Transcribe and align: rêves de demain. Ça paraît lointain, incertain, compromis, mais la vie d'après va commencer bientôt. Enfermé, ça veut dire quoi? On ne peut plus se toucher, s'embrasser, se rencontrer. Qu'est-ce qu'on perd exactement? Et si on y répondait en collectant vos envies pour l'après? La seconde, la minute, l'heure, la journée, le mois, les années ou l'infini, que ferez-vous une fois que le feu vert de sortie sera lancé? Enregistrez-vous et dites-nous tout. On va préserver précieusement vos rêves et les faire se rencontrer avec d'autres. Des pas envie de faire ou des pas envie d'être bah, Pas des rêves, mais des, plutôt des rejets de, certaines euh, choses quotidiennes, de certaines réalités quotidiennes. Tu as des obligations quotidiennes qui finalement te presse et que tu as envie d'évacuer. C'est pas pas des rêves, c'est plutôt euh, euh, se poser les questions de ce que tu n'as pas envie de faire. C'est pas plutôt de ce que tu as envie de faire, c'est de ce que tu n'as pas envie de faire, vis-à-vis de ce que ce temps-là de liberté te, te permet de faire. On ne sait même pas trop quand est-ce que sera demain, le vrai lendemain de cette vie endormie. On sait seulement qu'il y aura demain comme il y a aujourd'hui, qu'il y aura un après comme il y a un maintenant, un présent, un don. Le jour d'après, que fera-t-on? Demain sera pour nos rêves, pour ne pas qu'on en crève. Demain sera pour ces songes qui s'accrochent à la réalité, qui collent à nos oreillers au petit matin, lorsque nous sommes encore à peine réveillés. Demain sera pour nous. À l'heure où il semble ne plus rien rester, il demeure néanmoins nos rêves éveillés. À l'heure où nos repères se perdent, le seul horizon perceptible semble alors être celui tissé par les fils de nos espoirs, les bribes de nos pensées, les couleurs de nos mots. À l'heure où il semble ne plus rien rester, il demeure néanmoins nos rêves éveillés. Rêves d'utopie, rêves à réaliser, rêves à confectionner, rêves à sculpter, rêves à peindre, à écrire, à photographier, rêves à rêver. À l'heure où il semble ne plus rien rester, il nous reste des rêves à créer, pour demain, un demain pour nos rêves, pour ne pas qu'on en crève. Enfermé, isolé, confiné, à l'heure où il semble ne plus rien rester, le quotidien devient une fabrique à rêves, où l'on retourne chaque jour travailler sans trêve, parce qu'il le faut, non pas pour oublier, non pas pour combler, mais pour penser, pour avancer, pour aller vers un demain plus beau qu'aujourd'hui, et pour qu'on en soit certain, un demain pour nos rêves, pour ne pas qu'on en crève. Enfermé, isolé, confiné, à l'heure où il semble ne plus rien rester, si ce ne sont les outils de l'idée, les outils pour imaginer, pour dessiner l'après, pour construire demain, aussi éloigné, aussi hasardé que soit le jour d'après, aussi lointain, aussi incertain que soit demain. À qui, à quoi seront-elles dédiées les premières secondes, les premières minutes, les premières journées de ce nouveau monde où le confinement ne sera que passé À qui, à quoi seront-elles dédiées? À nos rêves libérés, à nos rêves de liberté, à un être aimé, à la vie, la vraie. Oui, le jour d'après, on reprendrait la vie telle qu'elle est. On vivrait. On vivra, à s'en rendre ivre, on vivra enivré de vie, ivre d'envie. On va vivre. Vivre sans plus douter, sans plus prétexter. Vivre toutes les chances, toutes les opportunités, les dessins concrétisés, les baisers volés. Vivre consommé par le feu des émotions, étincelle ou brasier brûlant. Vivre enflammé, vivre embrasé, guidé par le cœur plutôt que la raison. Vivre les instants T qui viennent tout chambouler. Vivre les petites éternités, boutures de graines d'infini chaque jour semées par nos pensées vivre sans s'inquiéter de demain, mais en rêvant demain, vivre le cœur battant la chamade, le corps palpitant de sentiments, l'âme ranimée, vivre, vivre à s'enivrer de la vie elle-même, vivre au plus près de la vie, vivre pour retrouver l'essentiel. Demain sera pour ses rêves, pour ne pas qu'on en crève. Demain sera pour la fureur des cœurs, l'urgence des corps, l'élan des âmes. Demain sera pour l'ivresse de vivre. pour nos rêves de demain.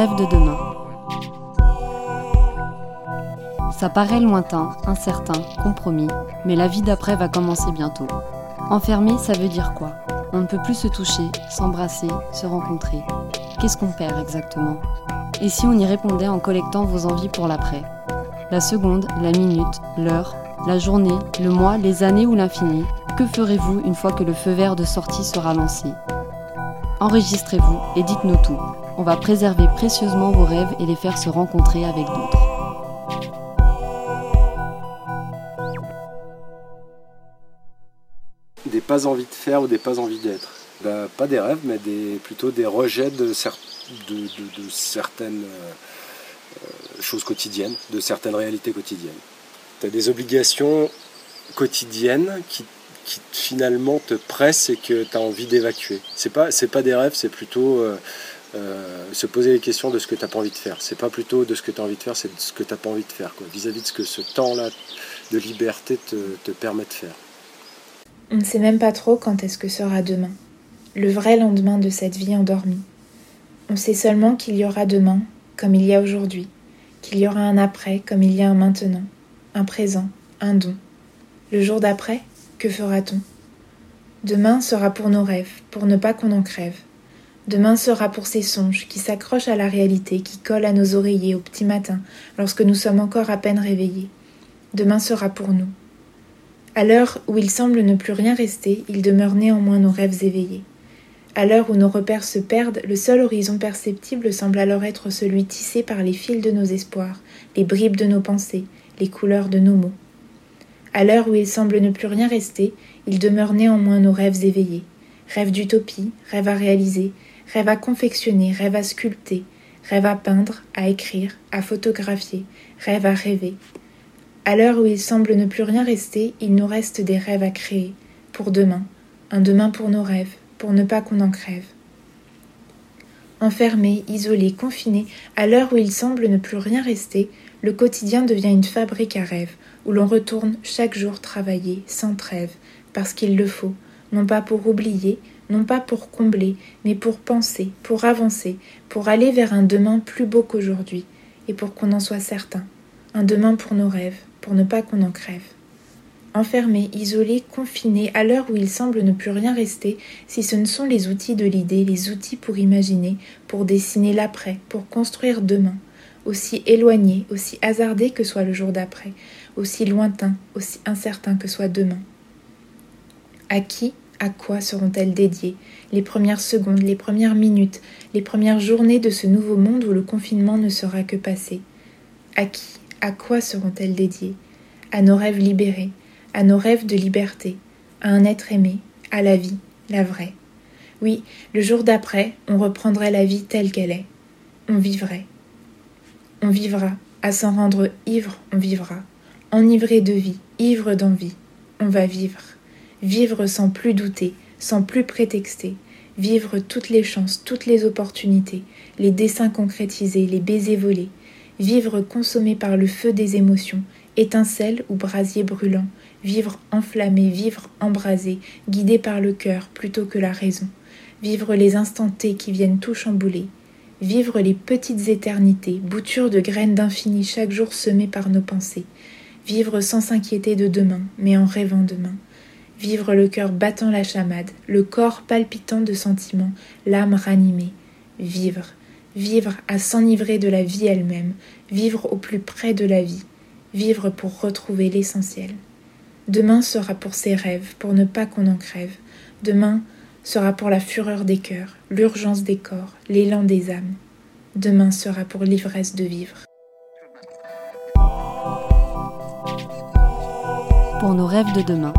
rêves 0.00 0.16
de 0.16 0.24
demain. 0.24 0.56
Ça 3.70 3.90
paraît 3.90 4.20
lointain, 4.20 4.70
incertain, 4.86 5.42
compromis, 5.62 6.08
mais 6.46 6.56
la 6.56 6.68
vie 6.68 6.80
d'après 6.80 7.16
va 7.16 7.28
commencer 7.28 7.70
bientôt. 7.70 8.06
Enfermé, 8.70 9.18
ça 9.18 9.34
veut 9.34 9.48
dire 9.48 9.74
quoi? 9.74 9.90
On 10.32 10.38
ne 10.38 10.46
peut 10.46 10.62
plus 10.64 10.74
se 10.74 10.88
toucher, 10.88 11.30
s'embrasser, 11.50 12.08
se 12.32 12.46
rencontrer. 12.46 13.04
Qu'est-ce 13.60 13.76
qu'on 13.76 13.92
perd 13.92 14.18
exactement? 14.18 14.76
Et 15.42 15.50
si 15.50 15.66
on 15.66 15.78
y 15.78 15.84
répondait 15.84 16.28
en 16.28 16.38
collectant 16.38 16.86
vos 16.86 17.04
envies 17.04 17.28
pour 17.28 17.46
l'après? 17.46 17.82
La 18.50 18.62
seconde, 18.62 19.06
la 19.20 19.32
minute, 19.32 19.82
l'heure, 19.98 20.34
la 20.66 20.78
journée, 20.78 21.18
le 21.42 21.50
mois, 21.50 21.76
les 21.76 22.04
années 22.04 22.24
ou 22.24 22.34
l'infini, 22.34 22.86
que 23.18 23.26
ferez-vous 23.26 23.82
une 23.84 23.94
fois 23.94 24.12
que 24.12 24.24
le 24.24 24.32
feu 24.32 24.52
vert 24.52 24.76
de 24.76 24.84
sortie 24.84 25.24
sera 25.24 25.52
lancé? 25.52 25.92
Enregistrez-vous 27.00 27.78
et 27.96 28.02
dites-nous 28.02 28.36
tout. 28.36 28.58
On 28.98 29.02
va 29.02 29.16
préserver 29.16 29.66
précieusement 29.76 30.30
vos 30.32 30.44
rêves 30.44 30.74
et 30.78 30.86
les 30.86 30.96
faire 30.96 31.16
se 31.16 31.28
rencontrer 31.28 31.84
avec 31.84 32.06
d'autres. 32.06 32.38
Des 38.66 38.80
pas 38.80 39.06
envie 39.06 39.24
de 39.24 39.34
faire 39.34 39.62
ou 39.62 39.66
des 39.66 39.78
pas 39.78 39.98
envie 39.98 40.18
d'être 40.18 40.50
bah, 40.82 41.08
Pas 41.16 41.26
des 41.26 41.40
rêves, 41.40 41.60
mais 41.64 41.78
des, 41.78 42.20
plutôt 42.22 42.50
des 42.50 42.66
rejets 42.66 43.10
de, 43.10 43.32
certaines 44.70 45.44
euh, 45.44 46.60
choses 47.00 47.24
quotidiennes, 47.24 47.74
de 47.90 48.00
certaines 48.00 48.34
réalités 48.34 48.72
quotidiennes. 48.72 49.12
Tu 49.80 49.86
as 49.86 49.90
des 49.90 50.08
obligations 50.08 50.90
quotidiennes 51.54 52.42
qui 52.48 52.64
finalement 53.32 54.00
te 54.06 54.14
presse 54.14 54.70
et 54.70 54.76
que 54.76 55.04
tu 55.04 55.16
as 55.16 55.20
envie 55.20 55.46
d'évacuer. 55.46 56.00
C'est 56.14 56.30
pas 56.30 56.50
pas 56.70 56.82
des 56.82 56.94
rêves, 56.94 57.14
c'est 57.14 57.28
plutôt 57.28 57.80
euh, 57.80 57.96
euh, 58.54 59.04
se 59.12 59.26
poser 59.26 59.52
les 59.52 59.60
questions 59.60 59.90
de 59.90 59.98
ce 59.98 60.06
que 60.06 60.14
tu 60.14 60.22
n'as 60.22 60.28
pas 60.28 60.38
envie 60.38 60.50
de 60.50 60.56
faire. 60.56 60.80
C'est 60.80 60.98
pas 60.98 61.10
plutôt 61.10 61.44
de 61.44 61.54
ce 61.54 61.62
que 61.62 61.70
tu 61.70 61.80
as 61.80 61.84
envie 61.84 61.96
de 61.96 62.02
faire, 62.02 62.16
c'est 62.16 62.34
de 62.34 62.40
ce 62.40 62.52
que 62.52 62.62
tu 62.62 62.72
n'as 62.72 62.78
pas 62.78 62.90
envie 62.90 63.04
de 63.04 63.12
faire, 63.12 63.34
vis-à-vis 63.52 63.82
de 63.82 63.86
ce 63.86 63.92
que 63.92 64.04
ce 64.04 64.20
temps-là 64.34 64.70
de 65.30 65.38
liberté 65.38 65.96
te, 65.96 66.16
te 66.44 66.50
permet 66.50 66.84
de 66.84 66.92
faire. 66.92 67.14
On 68.30 68.36
ne 68.36 68.44
sait 68.44 68.58
même 68.58 68.78
pas 68.78 68.92
trop 68.92 69.16
quand 69.16 69.42
est-ce 69.42 69.58
que 69.58 69.68
sera 69.68 70.02
demain, 70.02 70.30
le 70.94 71.10
vrai 71.10 71.36
lendemain 71.36 71.78
de 71.78 71.90
cette 71.90 72.16
vie 72.16 72.36
endormie. 72.36 72.80
On 73.68 73.76
sait 73.76 73.94
seulement 73.94 74.34
qu'il 74.34 74.56
y 74.56 74.64
aura 74.64 74.86
demain 74.86 75.20
comme 75.56 75.74
il 75.74 75.84
y 75.84 75.94
a 75.94 76.00
aujourd'hui, 76.00 76.48
qu'il 77.02 77.18
y 77.18 77.28
aura 77.28 77.40
un 77.40 77.58
après 77.58 78.00
comme 78.00 78.22
il 78.22 78.32
y 78.32 78.42
a 78.42 78.50
un 78.50 78.54
maintenant, 78.54 79.02
un 79.54 79.64
présent, 79.64 80.08
un 80.40 80.54
don. 80.54 80.74
Le 81.52 81.62
jour 81.62 81.80
d'après, 81.80 82.20
que 82.58 82.68
fera-t-on? 82.68 83.20
Demain 84.24 84.60
sera 84.60 84.90
pour 84.90 85.08
nos 85.08 85.24
rêves, 85.24 85.60
pour 85.70 85.86
ne 85.86 85.96
pas 85.96 86.14
qu'on 86.14 86.32
en 86.32 86.42
crève. 86.42 86.76
Demain 87.48 87.76
sera 87.76 88.10
pour 88.10 88.26
ces 88.26 88.42
songes 88.42 88.86
qui 88.88 88.98
s'accrochent 88.98 89.48
à 89.48 89.56
la 89.56 89.68
réalité, 89.68 90.20
qui 90.20 90.38
collent 90.38 90.66
à 90.66 90.72
nos 90.72 90.94
oreillers 90.94 91.34
au 91.34 91.40
petit 91.40 91.64
matin, 91.64 92.00
lorsque 92.38 92.62
nous 92.62 92.74
sommes 92.74 93.00
encore 93.00 93.30
à 93.30 93.38
peine 93.38 93.58
réveillés. 93.58 94.08
Demain 94.74 94.98
sera 94.98 95.30
pour 95.30 95.48
nous. 95.48 95.68
À 96.74 96.84
l'heure 96.84 97.20
où 97.26 97.38
il 97.38 97.50
semble 97.50 97.80
ne 97.80 97.96
plus 97.96 98.12
rien 98.12 98.34
rester, 98.34 98.84
il 98.88 99.02
demeure 99.02 99.34
néanmoins 99.34 99.80
nos 99.80 99.90
rêves 99.90 100.22
éveillés. 100.22 100.62
À 101.34 101.46
l'heure 101.46 101.70
où 101.70 101.74
nos 101.74 101.88
repères 101.88 102.24
se 102.24 102.38
perdent, 102.38 102.80
le 102.86 102.96
seul 102.96 103.20
horizon 103.20 103.58
perceptible 103.58 104.32
semble 104.32 104.58
alors 104.58 104.84
être 104.84 105.10
celui 105.10 105.44
tissé 105.44 105.82
par 105.82 106.02
les 106.02 106.12
fils 106.12 106.42
de 106.42 106.50
nos 106.50 106.64
espoirs, 106.64 107.20
les 107.56 107.64
bribes 107.64 107.96
de 107.96 108.04
nos 108.04 108.20
pensées, 108.20 108.64
les 109.00 109.08
couleurs 109.08 109.48
de 109.48 109.58
nos 109.58 109.76
mots. 109.76 109.92
À 110.92 111.04
l'heure 111.04 111.28
où 111.28 111.34
il 111.34 111.46
semble 111.46 111.78
ne 111.80 111.90
plus 111.90 112.08
rien 112.08 112.28
rester, 112.28 112.74
il 113.06 113.18
demeure 113.18 113.54
néanmoins 113.54 114.00
nos 114.00 114.12
rêves 114.12 114.44
éveillés. 114.44 114.82
Rêves 115.28 115.52
d'utopie, 115.52 116.10
rêves 116.30 116.48
à 116.48 116.54
réaliser, 116.54 117.12
rêves 117.52 117.68
à 117.68 117.76
confectionner, 117.76 118.52
rêves 118.52 118.76
à 118.76 118.82
sculpter, 118.82 119.44
rêves 119.88 120.06
à 120.06 120.14
peindre, 120.14 120.62
à 120.74 120.88
écrire, 120.88 121.36
à 121.50 121.62
photographier, 121.62 122.44
rêves 122.78 123.06
à 123.06 123.14
rêver. 123.14 123.54
À 124.44 124.56
l'heure 124.56 124.78
où 124.78 124.86
il 124.86 125.00
semble 125.00 125.34
ne 125.34 125.46
plus 125.46 125.64
rien 125.64 125.84
rester, 125.84 126.34
il 126.40 126.54
nous 126.54 126.66
reste 126.66 127.00
des 127.00 127.18
rêves 127.18 127.42
à 127.42 127.50
créer, 127.50 127.92
pour 128.32 128.50
demain, 128.50 128.82
un 129.30 129.40
demain 129.40 129.70
pour 129.70 129.88
nos 129.88 130.02
rêves, 130.02 130.34
pour 130.58 130.72
ne 130.72 130.84
pas 130.84 131.00
qu'on 131.00 131.20
en 131.20 131.30
crève. 131.30 131.64
Enfermé, 133.40 134.04
isolé, 134.06 134.52
confiné, 134.52 135.06
à 135.34 135.46
l'heure 135.46 135.72
où 135.72 135.76
il 135.76 135.90
semble 135.90 136.28
ne 136.28 136.36
plus 136.36 136.58
rien 136.58 136.82
rester, 136.82 137.30
le 137.62 137.72
quotidien 137.72 138.22
devient 138.22 138.50
une 138.50 138.64
fabrique 138.64 139.16
à 139.16 139.24
rêves, 139.24 139.54
où 139.86 139.92
l'on 139.92 140.06
retourne 140.06 140.56
chaque 140.62 140.96
jour 140.96 141.20
travailler 141.20 141.82
sans 141.86 142.14
trêve, 142.14 142.52
parce 142.92 143.12
qu'il 143.12 143.36
le 143.36 143.46
faut, 143.46 143.74
non 144.12 144.26
pas 144.26 144.40
pour 144.42 144.66
oublier, 144.66 145.18
non 145.50 145.64
pas 145.64 145.80
pour 145.80 146.10
combler, 146.10 146.56
mais 146.84 146.94
pour 146.94 147.18
penser, 147.18 147.70
pour 147.82 148.04
avancer, 148.04 148.56
pour 148.88 149.08
aller 149.08 149.32
vers 149.32 149.52
un 149.52 149.62
demain 149.62 149.98
plus 149.98 150.26
beau 150.26 150.42
qu'aujourd'hui, 150.42 151.04
et 151.48 151.54
pour 151.54 151.74
qu'on 151.74 151.92
en 151.92 152.00
soit 152.00 152.20
certain, 152.20 152.64
un 153.14 153.24
demain 153.24 153.56
pour 153.56 153.74
nos 153.74 153.88
rêves, 153.88 154.18
pour 154.40 154.54
ne 154.54 154.64
pas 154.64 154.82
qu'on 154.82 155.02
en 155.02 155.10
crève. 155.10 155.42
Enfermé, 156.32 156.90
isolé, 156.92 157.42
confiné, 157.50 158.12
à 158.14 158.22
l'heure 158.22 158.46
où 158.50 158.56
il 158.56 158.68
semble 158.68 159.02
ne 159.02 159.10
plus 159.10 159.32
rien 159.32 159.52
rester, 159.52 159.98
si 160.28 160.44
ce 160.44 160.54
ne 160.54 160.64
sont 160.64 160.84
les 160.86 161.08
outils 161.08 161.34
de 161.34 161.44
l'idée, 161.44 161.84
les 161.84 162.10
outils 162.10 162.36
pour 162.36 162.56
imaginer, 162.56 163.16
pour 163.48 163.64
dessiner 163.64 164.12
l'après, 164.12 164.58
pour 164.68 164.88
construire 164.88 165.42
demain, 165.42 165.74
aussi 166.24 166.62
éloigné, 166.66 167.26
aussi 167.30 167.58
hasardé 167.62 168.10
que 168.10 168.22
soit 168.22 168.44
le 168.44 168.52
jour 168.52 168.70
d'après, 168.70 169.12
aussi 169.56 169.84
lointain, 169.84 170.34
aussi 170.54 170.78
incertain 170.86 171.34
que 171.34 171.48
soit 171.48 171.68
demain. 171.68 171.98
À 173.48 173.60
qui, 173.60 173.92
à 174.20 174.28
quoi 174.28 174.60
seront-elles 174.60 175.14
dédiées 175.14 175.56
les 175.92 176.02
premières 176.02 176.40
secondes, 176.40 176.82
les 176.82 176.94
premières 176.94 177.34
minutes, 177.34 177.80
les 178.14 178.22
premières 178.22 178.60
journées 178.60 179.00
de 179.00 179.10
ce 179.10 179.26
nouveau 179.26 179.56
monde 179.56 179.84
où 179.84 179.92
le 179.92 180.02
confinement 180.02 180.58
ne 180.58 180.68
sera 180.68 181.02
que 181.02 181.16
passé 181.16 181.60
À 182.36 182.46
qui, 182.46 182.78
à 183.00 183.10
quoi 183.10 183.40
seront-elles 183.40 183.94
dédiées? 183.94 184.34
À 184.92 185.02
nos 185.02 185.16
rêves 185.16 185.38
libérés, 185.38 185.90
à 186.34 186.44
nos 186.44 186.58
rêves 186.58 186.86
de 186.86 186.96
liberté, 186.96 187.56
à 188.00 188.10
un 188.10 188.24
être 188.24 188.52
aimé, 188.52 188.78
à 189.10 189.22
la 189.22 189.36
vie, 189.36 189.56
la 189.88 190.04
vraie. 190.04 190.34
Oui, 191.02 191.24
le 191.54 191.62
jour 191.62 191.82
d'après, 191.82 192.34
on 192.46 192.58
reprendrait 192.58 193.10
la 193.10 193.24
vie 193.24 193.42
telle 193.42 193.72
qu'elle 193.72 193.90
est. 193.90 194.04
On 194.68 194.78
vivrait. 194.78 195.26
On 196.42 196.50
vivra, 196.50 196.92
à 197.22 197.32
s'en 197.32 197.52
rendre 197.52 197.90
ivre, 198.06 198.38
on 198.52 198.58
vivra 198.58 199.02
enivré 199.52 200.00
de 200.00 200.12
vie, 200.12 200.38
ivre 200.58 200.94
d'envie. 200.94 201.34
On 201.80 201.88
va 201.88 202.06
vivre. 202.06 202.40
Vivre 203.02 203.46
sans 203.46 203.70
plus 203.70 203.94
douter, 203.94 204.34
sans 204.58 204.82
plus 204.82 205.04
prétexter. 205.04 205.74
Vivre 206.18 206.58
toutes 206.58 206.90
les 206.90 207.02
chances, 207.02 207.42
toutes 207.44 207.64
les 207.64 207.86
opportunités, 207.86 208.62
les 208.98 209.10
dessins 209.10 209.48
concrétisés, 209.48 210.26
les 210.26 210.40
baisers 210.40 210.76
volés. 210.76 211.08
Vivre 211.58 212.02
consommé 212.02 212.56
par 212.56 212.76
le 212.76 212.86
feu 212.86 213.14
des 213.14 213.36
émotions, 213.36 213.82
étincelle 214.18 214.84
ou 214.90 214.96
brasier 214.96 215.44
brûlant. 215.44 215.86
Vivre 216.24 216.58
enflammé, 216.72 217.30
vivre 217.30 217.70
embrasé, 217.80 218.38
guidé 218.68 218.98
par 218.98 219.22
le 219.22 219.32
cœur 219.32 219.68
plutôt 219.72 220.04
que 220.04 220.18
la 220.18 220.32
raison. 220.32 220.68
Vivre 221.22 221.54
les 221.54 221.76
instants 221.76 222.10
T 222.10 222.34
qui 222.34 222.52
viennent 222.52 222.80
tout 222.80 222.94
chambouler. 222.94 223.46
Vivre 224.02 224.40
les 224.40 224.54
petites 224.54 225.08
éternités, 225.08 225.80
boutures 225.82 226.28
de 226.28 226.40
graines 226.40 226.74
d'infini 226.74 227.24
chaque 227.24 227.50
jour 227.50 227.72
semées 227.72 228.08
par 228.08 228.28
nos 228.28 228.42
pensées 228.42 228.84
vivre 229.46 229.80
sans 229.80 230.00
s'inquiéter 230.00 230.56
de 230.56 230.68
demain, 230.68 231.00
mais 231.18 231.36
en 231.36 231.44
rêvant 231.44 231.82
demain, 231.82 232.14
vivre 232.80 233.14
le 233.14 233.28
cœur 233.28 233.52
battant 233.52 233.90
la 233.90 234.02
chamade, 234.02 234.50
le 234.66 234.82
corps 234.82 235.22
palpitant 235.22 235.82
de 235.82 235.92
sentiments, 235.92 236.52
l'âme 236.86 237.14
ranimée, 237.14 237.72
vivre, 238.18 238.66
vivre 239.14 239.52
à 239.68 239.78
s'enivrer 239.78 240.38
de 240.38 240.48
la 240.48 240.62
vie 240.62 240.86
elle-même, 240.86 241.34
vivre 241.70 242.10
au 242.10 242.16
plus 242.16 242.38
près 242.38 242.72
de 242.72 242.86
la 242.86 243.02
vie, 243.02 243.24
vivre 243.74 244.08
pour 244.08 244.40
retrouver 244.40 244.88
l'essentiel. 244.88 245.50
Demain 246.28 246.62
sera 246.62 246.94
pour 246.94 247.14
ses 247.14 247.34
rêves, 247.34 247.74
pour 247.78 247.92
ne 247.92 248.04
pas 248.04 248.24
qu'on 248.24 248.46
en 248.46 248.56
crève. 248.56 248.96
Demain 249.42 249.82
sera 250.24 250.52
pour 250.54 250.70
la 250.70 250.80
fureur 250.80 251.24
des 251.24 251.38
cœurs, 251.38 251.76
l'urgence 251.90 252.44
des 252.44 252.56
corps, 252.56 252.94
l'élan 253.08 253.42
des 253.42 253.70
âmes. 253.70 253.94
Demain 254.56 254.90
sera 254.90 255.24
pour 255.24 255.44
l'ivresse 255.44 255.94
de 255.94 256.04
vivre. 256.04 256.44
pour 261.00 261.14
nos 261.14 261.26
rêves 261.26 261.50
de 261.54 261.62
demain. 261.62 261.94